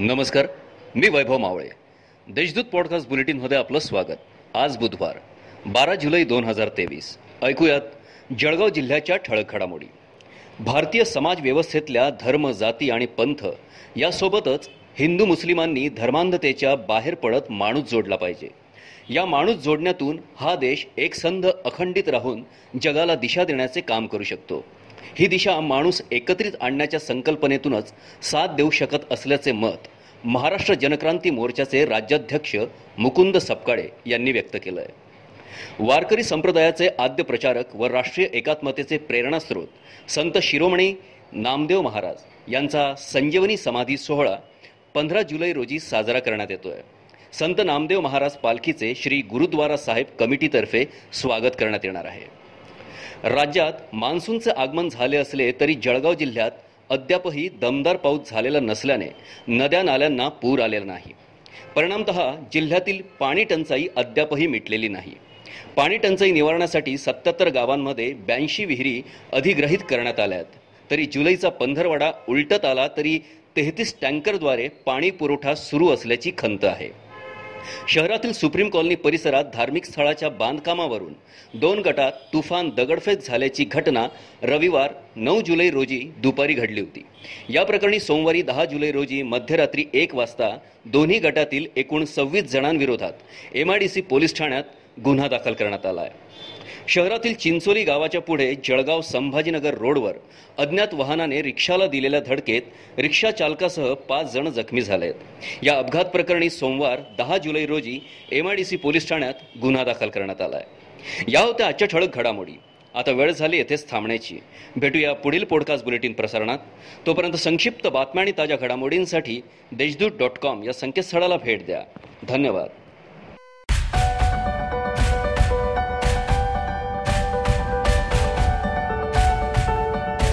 नमस्कार 0.00 0.46
मी 0.94 1.08
वैभव 1.08 1.38
मावळे. 1.38 1.68
देशदूत 2.28 2.64
पॉडकास्ट 2.64 3.08
बुलेटिनमध्ये 3.08 3.56
आपलं 3.56 3.78
स्वागत. 3.78 4.16
आज 4.54 4.76
बुधवार 4.76 5.16
बारा 5.66 5.94
जुलै 5.94 6.24
दोन 6.24 6.44
हजार 6.44 6.68
तेवीस. 6.68 7.18
ऐकूयात 7.42 7.80
जळगाव 8.38 8.68
जिल्ह्याच्या 8.68 9.16
ठळक 9.16 9.52
घडामोडी. 9.52 9.86
भारतीय 10.60 11.04
समाज 11.04 11.40
व्यवस्थेतल्या 11.40 12.10
धर्म 12.20 12.50
जाती 12.50 12.90
आणि 12.90 13.06
पंथ 13.06 13.46
यासोबतच 13.96 14.70
हिंदू 14.98 15.24
मुस्लिमांनी 15.24 15.88
धर्मांधतेच्या 15.88 16.76
बाहेर 16.76 17.14
पडत 17.14 17.50
माणूस 17.50 17.90
जोडला 17.90 18.16
पाहिजे. 18.16 18.48
या 19.10 19.24
माणूस 19.26 19.56
जोडण्यातून 19.56 20.18
हा 20.36 20.54
देश 20.56 20.86
एकसंध 20.96 21.46
अखंडित 21.46 22.08
राहून 22.08 22.42
जगाला 22.82 23.14
दिशा 23.14 23.44
देण्याचे 23.44 23.80
काम 23.80 24.06
करू 24.06 24.22
शकतो. 24.22 24.64
ही 25.18 25.26
दिशा 25.26 25.60
माणूस 25.60 26.02
एकत्रित 26.10 26.52
आणण्याच्या 26.60 27.00
संकल्पनेतूनच 27.00 27.92
साथ 28.22 28.48
देऊ 28.48 28.70
शकत 28.70 29.12
असल्याचे 29.12 29.52
मत 29.52 29.88
महाराष्ट्र 30.24 30.74
जनक्रांती 30.74 31.30
मोर्चाचे 31.30 31.84
राज्याध्यक्ष 31.84 32.56
मुकुंद 32.98 33.36
सपकाळे 33.36 33.88
यांनी 34.06 34.32
व्यक्त 34.32 34.56
केलं 34.64 34.80
आहे 34.80 35.84
वारकरी 35.86 36.22
संप्रदायाचे 36.22 36.88
आद्य 36.98 37.22
प्रचारक 37.22 37.76
व 37.76 37.86
राष्ट्रीय 37.86 38.26
एकात्मतेचे 38.32 38.98
प्रेरणास्रोत 38.98 40.10
संत 40.10 40.38
शिरोमणी 40.42 40.92
नामदेव 41.32 41.82
महाराज 41.82 42.52
यांचा 42.52 42.94
संजीवनी 42.94 43.56
समाधी 43.56 43.96
सोहळा 43.96 44.36
पंधरा 44.94 45.22
जुलै 45.22 45.52
रोजी 45.52 45.78
साजरा 45.78 46.18
करण्यात 46.18 46.50
येतोय. 46.50 46.80
संत 47.32 47.60
नामदेव 47.60 48.00
महाराज 48.00 48.36
पालखीचे 48.36 48.92
श्री 48.96 49.20
गुरुद्वारा 49.30 49.76
साहेब 49.76 50.06
कमिटीतर्फे 50.18 50.84
स्वागत 51.12 51.56
करण्यात 51.58 51.84
येणार 51.84 52.04
आहे. 52.04 52.24
राज्यात 53.24 53.94
मान्सूनचे 53.94 54.50
आगमन 54.50 54.88
झाले 54.88 55.16
असले 55.16 55.50
तरी 55.60 55.74
जळगाव 55.74 56.14
जिल्ह्यात 56.14 56.50
अद्यापही 56.90 57.48
दमदार 57.60 57.96
पाऊस 57.96 58.30
झालेला 58.30 58.60
नसल्याने 58.60 59.08
नद्या 59.48 59.82
नाल्यांना 59.82 60.28
पूर 60.42 60.60
आलेला 60.60 60.84
नाही. 60.84 61.12
परिणामत 61.76 62.10
जिल्ह्यातील 62.52 63.00
पाणी 63.20 63.44
टंचाई 63.44 63.86
अद्यापही 63.96 64.46
मिटलेली 64.46 64.88
नाही. 64.88 65.12
पाणी 65.76 65.96
टंचाई 65.96 66.30
निवारण्यासाठी 66.30 66.96
सत्याहत्तर 66.98 67.48
गावांमध्ये 67.48 68.12
ब्याऐंशी 68.26 68.64
विहिरी 68.64 69.00
अधिग्रहित 69.32 69.78
करण्यात 69.90 70.20
आल्या 70.20 70.38
आहेत. 70.38 70.56
तरी 70.90 71.04
जुलैचा 71.06 71.48
पंधरवाडा 71.50 72.10
उलटत 72.28 72.64
आला 72.64 72.86
तरी 72.96 73.18
तेहतीस 73.56 73.94
टँकरद्वारे 74.00 74.68
पाणी 74.86 75.10
पुरवठा 75.10 75.54
सुरू 75.54 75.88
असल्याची 75.90 76.32
खंत 76.38 76.64
आहे. 76.64 76.88
शहरातील 77.88 78.32
सुप्रीम 78.32 78.68
कॉलनी 78.68 78.94
परिसरात 78.94 79.44
धार्मिक 79.54 79.84
स्थळाच्या 79.84 80.28
बांधकामावरून 80.28 81.12
दोन 81.54 81.78
गटात 81.78 82.12
तुफान 82.32 82.70
दगडफेक 82.70 83.18
झाल्याची 83.18 83.64
घटना 83.64 84.06
रविवार 84.42 84.92
नऊ 85.16 85.40
जुलै 85.40 85.70
रोजी 85.70 85.98
दुपारी 86.18 86.54
घडली 86.54 86.80
होती. 86.80 87.04
या 87.48 87.64
प्रकरणी 87.64 88.00
सोमवारी 88.00 88.42
दहा 88.42 88.64
जुलै 88.64 88.90
रोजी 88.92 89.22
मध्यरात्री 89.22 89.84
एक 89.94 90.14
वाजता 90.14 90.56
दोन्ही 90.84 91.18
गटातील 91.18 91.66
एकूण 91.76 92.04
सव्वीस 92.04 92.44
जणांविरोधात 92.44 93.12
एमआयडीसी 93.54 94.00
पोलीस 94.00 94.36
ठाण्यात 94.36 94.64
गुन्हा 95.04 95.28
दाखल 95.28 95.52
करण्यात 95.52 95.86
आला 95.86 96.00
आहे 96.00 96.10
शहरातील 96.88 97.34
चिंचोली 97.34 97.84
गावाच्या 97.84 98.20
पुढे 98.20 98.54
जळगाव 98.64 99.00
संभाजीनगर 99.00 99.74
रोडवर 99.74 100.14
अज्ञात 100.58 100.88
वाहनाने 100.92 101.42
रिक्षाला 101.42 101.86
दिलेल्या 101.86 102.20
धडकेत 102.20 102.62
रिक्षा 102.98 103.30
चालकासह 103.30 103.94
पाच 103.94 104.32
जण 104.32 104.48
जखमी 104.48 104.80
झाले 104.80 105.04
आहेत 105.04 105.14
या 105.62 105.78
अपघात 105.78 106.04
प्रकरणी 106.04 106.50
सोमवार 106.50 106.98
दहा 107.18 107.38
जुलै 107.38 107.66
रोजी 107.66 108.00
एमआयडीसी 108.32 108.76
पोलीस 108.76 109.08
ठाण्यात 109.08 109.34
गुन्हा 109.62 109.84
दाखल 109.84 110.08
करण्यात 110.08 110.40
आला 110.40 110.56
आहे 110.56 110.78
या 111.28 111.40
होत्या 111.40 111.66
आजच्या 111.66 111.88
ठळक 111.88 112.16
घडामोडी. 112.16 112.52
आता 112.94 113.10
वेळ 113.10 113.32
झाली 113.32 113.56
येथेच 113.56 113.90
थांबण्याची. 113.90 114.38
भेटूया 114.76 115.14
पुढील 115.14 115.44
पॉडकास्ट 115.44 115.84
बुलेटिन 115.84 116.12
प्रसारणात. 116.12 116.58
तोपर्यंत 117.06 117.32
संक्षिप्त 117.32 117.86
बातम्या 117.86 118.22
आणि 118.22 118.32
ताज्या 118.38 118.56
घडामोडींसाठी 118.56 119.40
देशदूत 119.72 120.10
डॉट 120.18 120.30
कॉम 120.30 120.62
या 120.62 120.72
संकेतस्थळाला 120.72 121.36
भेट 121.36 121.66
द्या. 121.66 121.82
धन्यवाद. 122.28 122.68